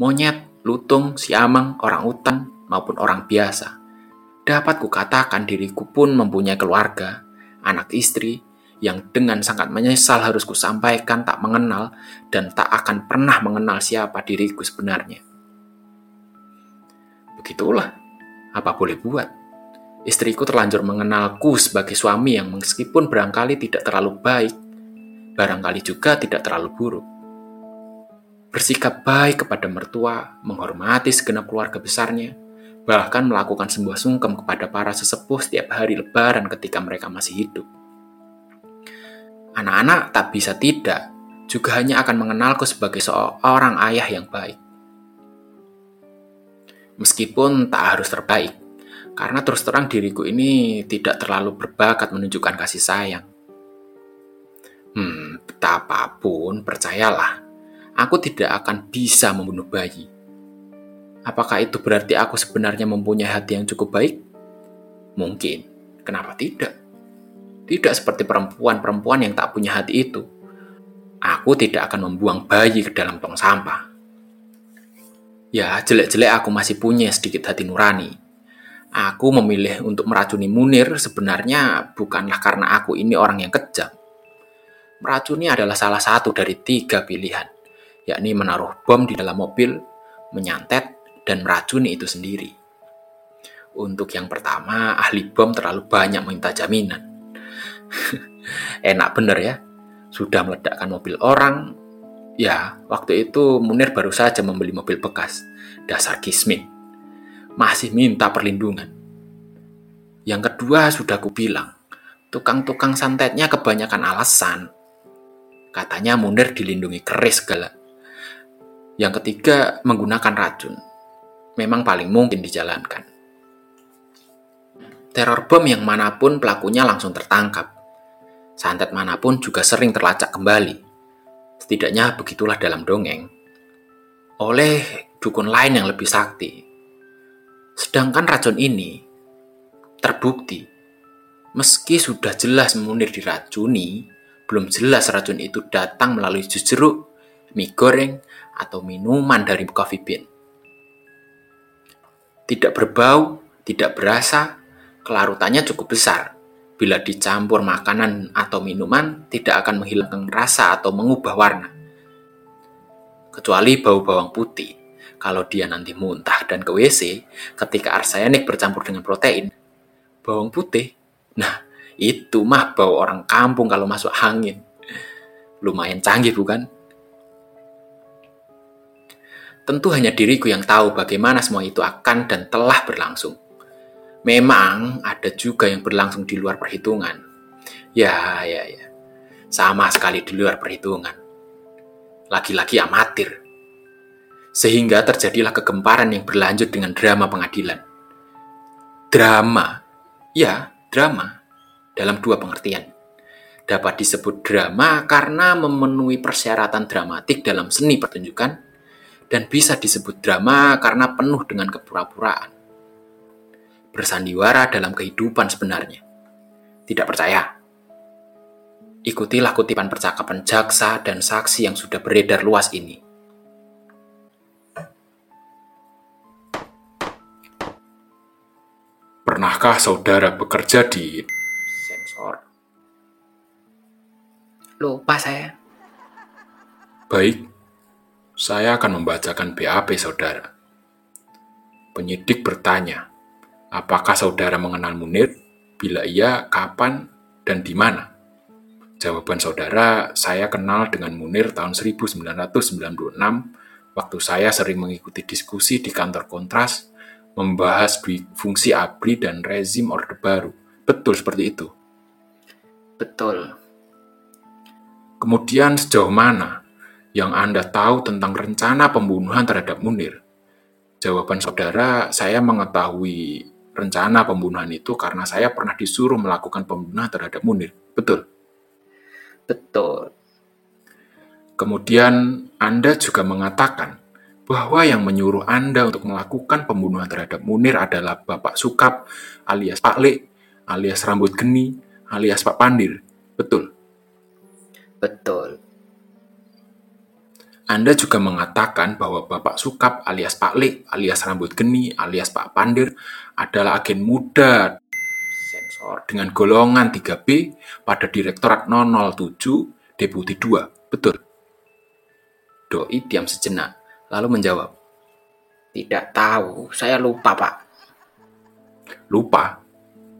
Monyet, 0.00 0.64
lutung, 0.64 1.20
siamang, 1.20 1.76
orang 1.84 2.08
utan, 2.08 2.36
maupun 2.72 2.96
orang 2.96 3.28
biasa. 3.28 3.76
Dapat 4.48 4.80
kukatakan 4.80 5.44
diriku 5.44 5.84
pun 5.92 6.16
mempunyai 6.16 6.56
keluarga, 6.56 7.20
anak 7.60 7.92
istri, 7.92 8.40
yang 8.80 9.12
dengan 9.12 9.44
sangat 9.44 9.68
menyesal 9.68 10.24
harus 10.24 10.48
kusampaikan 10.48 11.20
tak 11.20 11.36
mengenal 11.44 11.92
dan 12.32 12.48
tak 12.48 12.64
akan 12.64 13.04
pernah 13.04 13.36
mengenal 13.44 13.76
siapa 13.84 14.24
diriku 14.24 14.64
sebenarnya. 14.64 15.20
Begitulah, 17.36 17.92
apa 18.56 18.70
boleh 18.72 18.96
buat. 18.96 19.28
Istriku 20.08 20.48
terlanjur 20.48 20.80
mengenalku 20.80 21.60
sebagai 21.60 21.92
suami 21.92 22.40
yang 22.40 22.48
meskipun 22.56 23.12
barangkali 23.12 23.60
tidak 23.60 23.84
terlalu 23.84 24.16
baik, 24.16 24.69
barangkali 25.34 25.80
juga 25.84 26.16
tidak 26.18 26.46
terlalu 26.46 26.68
buruk. 26.74 27.06
Bersikap 28.50 29.06
baik 29.06 29.46
kepada 29.46 29.70
mertua, 29.70 30.42
menghormati 30.42 31.14
segenap 31.14 31.46
keluarga 31.46 31.78
besarnya, 31.78 32.34
bahkan 32.82 33.22
melakukan 33.22 33.70
sebuah 33.70 33.94
sungkem 33.94 34.34
kepada 34.34 34.66
para 34.66 34.90
sesepuh 34.90 35.38
setiap 35.38 35.70
hari 35.70 35.94
lebaran 35.94 36.50
ketika 36.50 36.82
mereka 36.82 37.06
masih 37.06 37.46
hidup. 37.46 37.66
Anak-anak 39.54 40.10
tak 40.10 40.34
bisa 40.34 40.58
tidak, 40.58 41.14
juga 41.46 41.78
hanya 41.78 42.02
akan 42.02 42.16
mengenalku 42.18 42.66
sebagai 42.66 42.98
seorang 42.98 43.78
ayah 43.86 44.10
yang 44.10 44.26
baik. 44.26 44.58
Meskipun 46.98 47.70
tak 47.70 47.82
harus 47.94 48.10
terbaik, 48.10 48.54
karena 49.14 49.46
terus 49.46 49.62
terang 49.62 49.86
diriku 49.86 50.26
ini 50.26 50.82
tidak 50.90 51.22
terlalu 51.22 51.54
berbakat 51.54 52.10
menunjukkan 52.10 52.58
kasih 52.58 52.82
sayang. 52.82 53.29
Hmm, 54.90 55.38
betapapun 55.46 56.66
percayalah, 56.66 57.38
aku 57.94 58.18
tidak 58.18 58.50
akan 58.58 58.90
bisa 58.90 59.30
membunuh 59.30 59.62
bayi. 59.62 60.10
Apakah 61.22 61.62
itu 61.62 61.78
berarti 61.78 62.18
aku 62.18 62.34
sebenarnya 62.34 62.90
mempunyai 62.90 63.30
hati 63.30 63.54
yang 63.54 63.68
cukup 63.70 63.94
baik? 63.94 64.18
Mungkin. 65.14 65.70
Kenapa 66.02 66.34
tidak? 66.34 66.74
Tidak 67.70 67.92
seperti 67.94 68.26
perempuan-perempuan 68.26 69.22
yang 69.22 69.36
tak 69.38 69.54
punya 69.54 69.78
hati 69.78 70.10
itu. 70.10 70.26
Aku 71.22 71.54
tidak 71.54 71.86
akan 71.86 72.10
membuang 72.10 72.50
bayi 72.50 72.82
ke 72.82 72.90
dalam 72.90 73.22
tong 73.22 73.38
sampah. 73.38 73.86
Ya, 75.54 75.78
jelek-jelek 75.78 76.40
aku 76.42 76.48
masih 76.50 76.82
punya 76.82 77.14
sedikit 77.14 77.46
hati 77.46 77.62
nurani. 77.62 78.10
Aku 78.90 79.30
memilih 79.30 79.86
untuk 79.86 80.10
meracuni 80.10 80.50
Munir 80.50 80.98
sebenarnya 80.98 81.94
bukanlah 81.94 82.42
karena 82.42 82.74
aku 82.74 82.98
ini 82.98 83.14
orang 83.14 83.46
yang 83.46 83.54
kejam 83.54 83.99
Meracuni 85.00 85.48
adalah 85.48 85.72
salah 85.72 86.00
satu 86.00 86.36
dari 86.36 86.60
tiga 86.60 87.08
pilihan, 87.08 87.48
yakni 88.04 88.36
menaruh 88.36 88.84
bom 88.84 89.08
di 89.08 89.16
dalam 89.16 89.40
mobil, 89.40 89.72
menyantet, 90.36 91.00
dan 91.24 91.40
meracuni 91.40 91.96
itu 91.96 92.04
sendiri. 92.04 92.52
Untuk 93.80 94.12
yang 94.12 94.28
pertama, 94.28 95.00
ahli 95.00 95.32
bom 95.32 95.56
terlalu 95.56 95.88
banyak 95.88 96.20
meminta 96.20 96.52
jaminan. 96.52 97.00
Enak 98.92 99.08
bener 99.16 99.38
ya, 99.40 99.54
sudah 100.12 100.44
meledakkan 100.44 100.92
mobil 100.92 101.16
orang. 101.24 101.72
Ya, 102.36 102.76
waktu 102.92 103.28
itu 103.28 103.56
Munir 103.56 103.96
baru 103.96 104.12
saja 104.12 104.44
membeli 104.44 104.76
mobil 104.76 105.00
bekas. 105.00 105.40
Dasar 105.88 106.20
kismin. 106.20 106.68
Masih 107.56 107.96
minta 107.96 108.28
perlindungan. 108.28 108.92
Yang 110.28 110.52
kedua 110.52 110.92
sudah 110.92 111.16
kubilang, 111.16 111.72
tukang-tukang 112.28 112.92
santetnya 112.92 113.48
kebanyakan 113.48 114.04
alasan 114.04 114.68
Katanya 115.70 116.18
Munir 116.18 116.50
dilindungi 116.50 117.00
keris 117.06 117.42
segala. 117.42 117.70
Yang 118.98 119.22
ketiga, 119.22 119.78
menggunakan 119.86 120.34
racun. 120.34 120.74
Memang 121.54 121.86
paling 121.86 122.10
mungkin 122.10 122.42
dijalankan. 122.42 123.06
Teror 125.10 125.46
bom 125.50 125.64
yang 125.66 125.82
mana 125.82 126.14
pun 126.18 126.38
pelakunya 126.38 126.86
langsung 126.86 127.10
tertangkap. 127.10 127.74
Santet 128.54 128.94
mana 128.94 129.18
pun 129.18 129.38
juga 129.38 129.62
sering 129.62 129.90
terlacak 129.90 130.30
kembali. 130.30 130.76
Setidaknya 131.58 132.14
begitulah 132.14 132.58
dalam 132.58 132.86
dongeng. 132.86 133.26
Oleh 134.42 135.06
dukun 135.18 135.50
lain 135.50 135.80
yang 135.80 135.86
lebih 135.90 136.06
sakti. 136.06 136.62
Sedangkan 137.74 138.26
racun 138.28 138.60
ini 138.60 139.00
terbukti 140.00 140.70
meski 141.54 141.98
sudah 141.98 142.34
jelas 142.38 142.78
Munir 142.78 143.10
diracuni, 143.10 144.06
belum 144.50 144.66
jelas 144.66 145.06
racun 145.14 145.38
itu 145.38 145.62
datang 145.70 146.18
melalui 146.18 146.42
jus 146.42 146.66
jeruk, 146.66 147.14
mie 147.54 147.70
goreng, 147.70 148.18
atau 148.58 148.82
minuman 148.82 149.46
dari 149.46 149.62
coffee 149.70 150.02
bean. 150.02 150.26
Tidak 152.50 152.74
berbau, 152.74 153.38
tidak 153.62 153.94
berasa, 153.94 154.58
kelarutannya 155.06 155.62
cukup 155.62 155.94
besar. 155.94 156.34
Bila 156.74 156.98
dicampur 156.98 157.62
makanan 157.62 158.34
atau 158.34 158.58
minuman, 158.58 159.30
tidak 159.30 159.62
akan 159.62 159.86
menghilangkan 159.86 160.26
rasa 160.26 160.74
atau 160.74 160.90
mengubah 160.90 161.34
warna. 161.38 161.70
Kecuali 163.30 163.78
bau 163.78 164.02
bawang 164.02 164.34
putih. 164.34 164.74
Kalau 165.20 165.46
dia 165.46 165.70
nanti 165.70 165.94
muntah 165.94 166.42
dan 166.48 166.66
ke 166.66 166.74
WC, 166.74 167.22
ketika 167.54 167.94
arsenik 167.94 168.42
bercampur 168.42 168.82
dengan 168.82 169.04
protein, 169.06 169.52
bawang 170.24 170.50
putih, 170.50 170.90
nah 171.38 171.69
itu 172.00 172.40
mah 172.48 172.72
bau 172.72 172.96
orang 172.96 173.28
kampung 173.28 173.68
kalau 173.68 173.84
masuk 173.84 174.08
angin. 174.24 174.64
Lumayan 175.60 176.00
canggih 176.00 176.32
bukan? 176.32 176.64
Tentu 179.68 179.92
hanya 179.92 180.08
diriku 180.08 180.48
yang 180.48 180.64
tahu 180.64 180.96
bagaimana 180.96 181.44
semua 181.44 181.60
itu 181.60 181.84
akan 181.84 182.24
dan 182.24 182.48
telah 182.48 182.88
berlangsung. 182.88 183.36
Memang 184.24 185.04
ada 185.04 185.28
juga 185.36 185.68
yang 185.68 185.84
berlangsung 185.84 186.24
di 186.24 186.40
luar 186.40 186.56
perhitungan. 186.56 187.20
Ya, 187.92 188.40
ya, 188.48 188.64
ya. 188.64 188.88
Sama 189.52 189.92
sekali 189.92 190.24
di 190.24 190.32
luar 190.32 190.56
perhitungan. 190.56 191.12
Lagi-lagi 192.32 192.80
amatir. 192.80 193.44
Sehingga 194.56 195.04
terjadilah 195.04 195.52
kegemparan 195.52 196.16
yang 196.16 196.24
berlanjut 196.24 196.72
dengan 196.72 196.96
drama 196.96 197.28
pengadilan. 197.28 197.84
Drama. 199.12 199.84
Ya, 200.32 200.72
drama 200.88 201.39
dalam 202.00 202.24
dua 202.24 202.40
pengertian. 202.40 202.88
Dapat 203.68 204.00
disebut 204.00 204.40
drama 204.40 205.04
karena 205.04 205.52
memenuhi 205.52 206.16
persyaratan 206.16 206.88
dramatik 206.88 207.44
dalam 207.44 207.68
seni 207.68 208.00
pertunjukan, 208.00 208.50
dan 209.28 209.46
bisa 209.46 209.76
disebut 209.76 210.18
drama 210.18 210.80
karena 210.80 211.12
penuh 211.12 211.44
dengan 211.44 211.68
kepura-puraan. 211.68 212.50
Bersandiwara 213.92 214.72
dalam 214.72 214.96
kehidupan 214.96 215.46
sebenarnya. 215.52 216.02
Tidak 216.88 217.06
percaya? 217.06 217.60
Ikutilah 219.06 219.54
kutipan 219.54 219.86
percakapan 219.86 220.42
jaksa 220.42 220.98
dan 221.04 221.22
saksi 221.22 221.70
yang 221.70 221.76
sudah 221.78 222.02
beredar 222.02 222.42
luas 222.42 222.74
ini. 222.74 222.98
Pernahkah 229.22 229.78
saudara 229.78 230.34
bekerja 230.34 230.90
di 230.90 231.22
Lupa 234.80 235.20
saya. 235.20 235.52
Baik, 237.10 237.44
saya 238.32 238.80
akan 238.80 239.02
membacakan 239.02 239.52
BAP 239.52 239.92
saudara. 240.00 240.56
Penyidik 241.92 242.40
bertanya, 242.40 243.12
apakah 243.68 244.16
saudara 244.16 244.56
mengenal 244.56 244.96
Munir? 244.96 245.36
Bila 245.76 246.04
iya, 246.08 246.48
kapan 246.48 247.08
dan 247.44 247.60
di 247.60 247.76
mana? 247.76 248.08
Jawaban 249.00 249.40
saudara, 249.40 250.12
saya 250.12 250.48
kenal 250.52 250.88
dengan 250.92 251.16
Munir 251.16 251.56
tahun 251.56 251.72
1996 251.72 253.16
waktu 253.96 254.18
saya 254.20 254.48
sering 254.52 254.76
mengikuti 254.80 255.24
diskusi 255.24 255.80
di 255.80 255.92
kantor 255.92 256.24
kontras 256.28 256.88
membahas 257.32 258.00
fungsi 258.36 258.76
ABRI 258.76 259.24
dan 259.24 259.40
rezim 259.40 259.88
Orde 259.92 260.16
Baru. 260.20 260.52
Betul 260.84 261.16
seperti 261.16 261.42
itu? 261.48 261.79
Betul. 263.00 263.56
Kemudian 265.16 265.80
sejauh 265.80 266.12
mana 266.12 266.60
yang 267.16 267.32
Anda 267.32 267.64
tahu 267.64 268.04
tentang 268.04 268.36
rencana 268.36 268.92
pembunuhan 268.92 269.48
terhadap 269.48 269.80
Munir? 269.80 270.20
Jawaban 271.00 271.40
saudara, 271.40 272.12
saya 272.12 272.44
mengetahui 272.44 273.48
rencana 273.72 274.28
pembunuhan 274.28 274.68
itu 274.68 274.92
karena 275.00 275.24
saya 275.24 275.48
pernah 275.48 275.72
disuruh 275.72 276.20
melakukan 276.20 276.68
pembunuhan 276.68 277.08
terhadap 277.08 277.40
Munir. 277.40 277.72
Betul? 277.96 278.28
Betul. 279.48 280.12
Kemudian 281.56 282.44
Anda 282.60 283.00
juga 283.00 283.24
mengatakan 283.24 283.96
bahwa 284.44 284.84
yang 284.84 285.00
menyuruh 285.08 285.48
Anda 285.48 285.88
untuk 285.88 286.04
melakukan 286.04 286.68
pembunuhan 286.68 287.08
terhadap 287.08 287.40
Munir 287.48 287.80
adalah 287.80 288.20
Bapak 288.20 288.60
Sukap 288.60 289.08
alias 289.48 289.80
Pak 289.80 289.96
Le, 289.96 290.28
alias 290.68 291.00
Rambut 291.08 291.32
Geni, 291.32 291.89
alias 292.10 292.42
Pak 292.42 292.58
Pandir. 292.58 293.00
Betul? 293.38 293.72
Betul. 295.00 295.62
Anda 297.70 297.94
juga 297.94 298.18
mengatakan 298.18 298.98
bahwa 298.98 299.30
Bapak 299.30 299.54
Sukap 299.54 300.02
alias 300.02 300.34
Pak 300.34 300.58
Lik 300.58 300.90
alias 300.90 301.22
Rambut 301.22 301.54
Geni 301.54 301.94
alias 301.94 302.34
Pak 302.34 302.50
Pandir 302.50 302.98
adalah 303.38 303.78
agen 303.78 304.02
muda 304.02 304.82
sensor 305.50 306.02
dengan 306.10 306.34
golongan 306.34 306.90
3B 306.90 307.54
pada 307.86 308.10
Direktorat 308.10 308.66
007 308.66 309.94
Deputi 309.94 310.34
2. 310.34 310.90
Betul? 310.90 311.14
Doi 312.70 313.02
diam 313.06 313.26
sejenak, 313.26 313.78
lalu 314.10 314.38
menjawab. 314.38 314.70
Tidak 315.70 316.04
tahu, 316.10 316.74
saya 316.74 316.98
lupa 316.98 317.38
pak. 317.38 317.54
Lupa? 319.10 319.62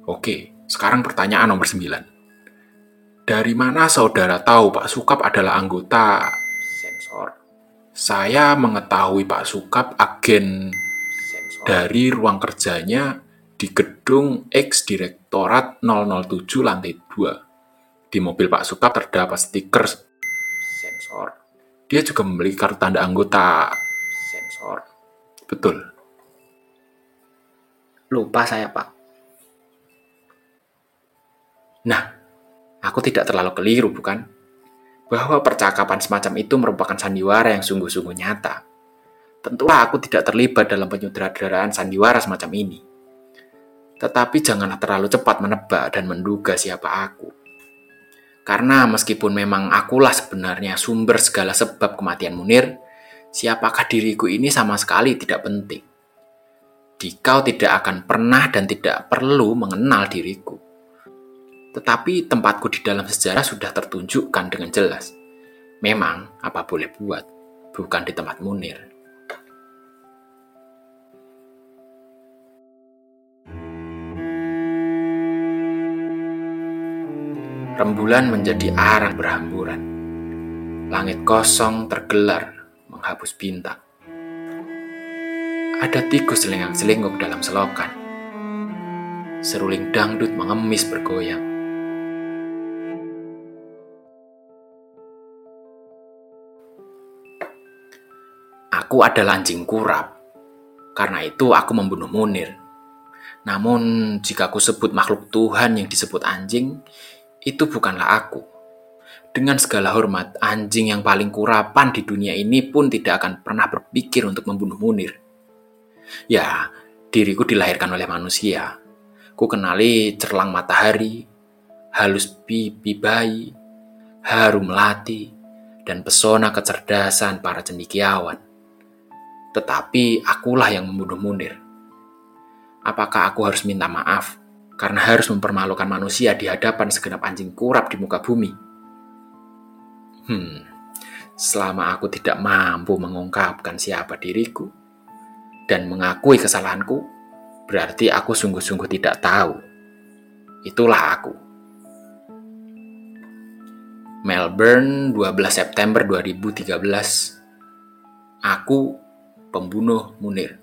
Oke, 0.07 0.60
sekarang 0.71 1.03
pertanyaan 1.03 1.51
nomor 1.51 1.67
9. 1.67 3.27
Dari 3.27 3.55
mana 3.59 3.91
saudara 3.91 4.39
tahu 4.39 4.71
Pak 4.71 4.87
Sukap 4.87 5.19
adalah 5.27 5.59
anggota 5.59 6.31
sensor? 6.79 7.35
Saya 7.91 8.55
mengetahui 8.55 9.27
Pak 9.27 9.43
Sukap 9.43 9.99
agen 9.99 10.71
sensor. 11.27 11.67
dari 11.67 12.15
ruang 12.15 12.39
kerjanya 12.39 13.19
di 13.59 13.67
gedung 13.75 14.47
X 14.47 14.87
Direktorat 14.87 15.83
007 15.83 16.63
lantai 16.63 16.95
2. 16.95 18.07
Di 18.07 18.19
mobil 18.23 18.47
Pak 18.47 18.63
Sukap 18.63 18.95
terdapat 18.95 19.43
stiker 19.43 19.91
sensor. 20.79 21.35
Dia 21.91 22.07
juga 22.07 22.23
memiliki 22.23 22.55
kartu 22.55 22.79
tanda 22.79 23.03
anggota 23.03 23.75
sensor. 24.31 24.87
Betul. 25.51 25.83
Lupa 28.11 28.43
saya, 28.47 28.71
Pak. 28.71 29.00
Nah, 31.87 32.21
Aku 32.81 33.05
tidak 33.05 33.29
terlalu 33.29 33.53
keliru, 33.53 33.89
bukan? 33.93 34.25
Bahwa 35.13 35.45
percakapan 35.45 36.01
semacam 36.01 36.33
itu 36.41 36.55
merupakan 36.57 36.97
sandiwara 36.97 37.53
yang 37.53 37.61
sungguh-sungguh 37.61 38.17
nyata. 38.17 38.65
Tentulah 39.45 39.85
aku 39.89 40.01
tidak 40.01 40.33
terlibat 40.33 40.73
dalam 40.73 40.89
penyutradaraan 40.89 41.77
sandiwara 41.77 42.21
semacam 42.21 42.51
ini. 42.57 42.81
Tetapi 44.01 44.37
janganlah 44.41 44.81
terlalu 44.81 45.13
cepat 45.13 45.45
menebak 45.45 45.93
dan 45.93 46.09
menduga 46.09 46.57
siapa 46.57 47.05
aku. 47.05 47.29
Karena 48.49 48.89
meskipun 48.89 49.37
memang 49.37 49.69
akulah 49.69 50.17
sebenarnya 50.17 50.81
sumber 50.81 51.21
segala 51.21 51.53
sebab 51.53 52.01
kematian 52.01 52.33
Munir, 52.33 52.81
siapakah 53.29 53.85
diriku 53.85 54.25
ini 54.25 54.49
sama 54.49 54.81
sekali 54.81 55.21
tidak 55.21 55.45
penting. 55.45 55.85
Dikau 56.97 57.45
tidak 57.45 57.85
akan 57.85 58.09
pernah 58.09 58.49
dan 58.49 58.65
tidak 58.65 59.13
perlu 59.13 59.53
mengenal 59.53 60.09
diriku. 60.09 60.70
Tetapi 61.71 62.27
tempatku 62.27 62.67
di 62.67 62.83
dalam 62.83 63.07
sejarah 63.07 63.47
sudah 63.47 63.71
tertunjukkan 63.71 64.45
dengan 64.51 64.75
jelas. 64.75 65.15
Memang, 65.81 66.43
apa 66.43 66.67
boleh 66.67 66.91
buat, 66.99 67.25
bukan 67.71 68.03
di 68.03 68.13
tempat 68.13 68.43
Munir. 68.43 68.91
Rembulan 77.81 78.29
menjadi 78.29 78.77
arang 78.77 79.17
berhamburan. 79.17 79.81
Langit 80.93 81.25
kosong 81.25 81.89
tergelar 81.89 82.53
menghapus 82.93 83.33
bintang. 83.41 83.81
Ada 85.81 86.05
tikus 86.13 86.45
selengak-selingkuh 86.45 87.17
dalam 87.17 87.41
selokan. 87.41 87.89
Seruling 89.41 89.97
dangdut 89.97 90.29
mengemis 90.37 90.85
bergoyang. 90.85 91.50
Aku 98.91 99.07
adalah 99.07 99.39
anjing 99.39 99.63
kurap. 99.63 100.19
Karena 100.99 101.23
itu 101.23 101.55
aku 101.55 101.79
membunuh 101.79 102.11
Munir. 102.11 102.59
Namun, 103.47 104.19
jika 104.19 104.51
aku 104.51 104.59
sebut 104.59 104.91
makhluk 104.91 105.31
Tuhan 105.31 105.79
yang 105.79 105.87
disebut 105.87 106.27
anjing, 106.27 106.83
itu 107.39 107.71
bukanlah 107.71 108.19
aku. 108.19 108.43
Dengan 109.31 109.63
segala 109.63 109.95
hormat, 109.95 110.35
anjing 110.43 110.91
yang 110.91 111.07
paling 111.07 111.31
kurapan 111.31 111.95
di 111.95 112.03
dunia 112.03 112.35
ini 112.35 112.67
pun 112.67 112.91
tidak 112.91 113.23
akan 113.23 113.47
pernah 113.47 113.71
berpikir 113.71 114.27
untuk 114.27 114.51
membunuh 114.51 114.75
Munir. 114.75 115.23
Ya, 116.27 116.75
diriku 117.15 117.47
dilahirkan 117.47 117.95
oleh 117.95 118.11
manusia. 118.11 118.75
Ku 119.39 119.47
kenali 119.47 120.19
cerlang 120.19 120.51
matahari, 120.51 121.23
halus 121.95 122.27
pipi 122.27 122.99
bayi, 122.99 123.55
harum 124.27 124.67
melati, 124.67 125.31
dan 125.87 126.03
pesona 126.03 126.51
kecerdasan 126.51 127.39
para 127.39 127.63
cendikiawan. 127.63 128.50
Tetapi 129.51 130.23
akulah 130.23 130.71
yang 130.71 130.87
membunuh 130.87 131.19
Munir 131.19 131.71
Apakah 132.81 133.29
aku 133.29 133.45
harus 133.45 133.69
minta 133.69 133.85
maaf 133.93 134.41
karena 134.81 135.05
harus 135.05 135.29
mempermalukan 135.29 135.85
manusia 135.85 136.33
di 136.33 136.49
hadapan 136.49 136.89
segenap 136.89 137.21
anjing 137.21 137.53
kurap 137.53 137.93
di 137.93 138.01
muka 138.01 138.25
bumi? 138.25 138.49
Hmm, 140.25 140.65
selama 141.37 141.93
aku 141.93 142.09
tidak 142.09 142.41
mampu 142.41 142.97
mengungkapkan 142.97 143.77
siapa 143.77 144.17
diriku 144.17 144.73
dan 145.69 145.93
mengakui 145.93 146.41
kesalahanku, 146.41 147.05
berarti 147.69 148.09
aku 148.09 148.33
sungguh-sungguh 148.33 148.89
tidak 148.89 149.21
tahu. 149.21 149.61
Itulah 150.65 151.21
aku. 151.21 151.33
Melbourne, 154.25 155.13
12 155.13 155.37
September 155.53 156.01
2013. 156.05 157.37
Aku 158.41 158.97
pembunuh 159.51 160.15
Munir. 160.23 160.60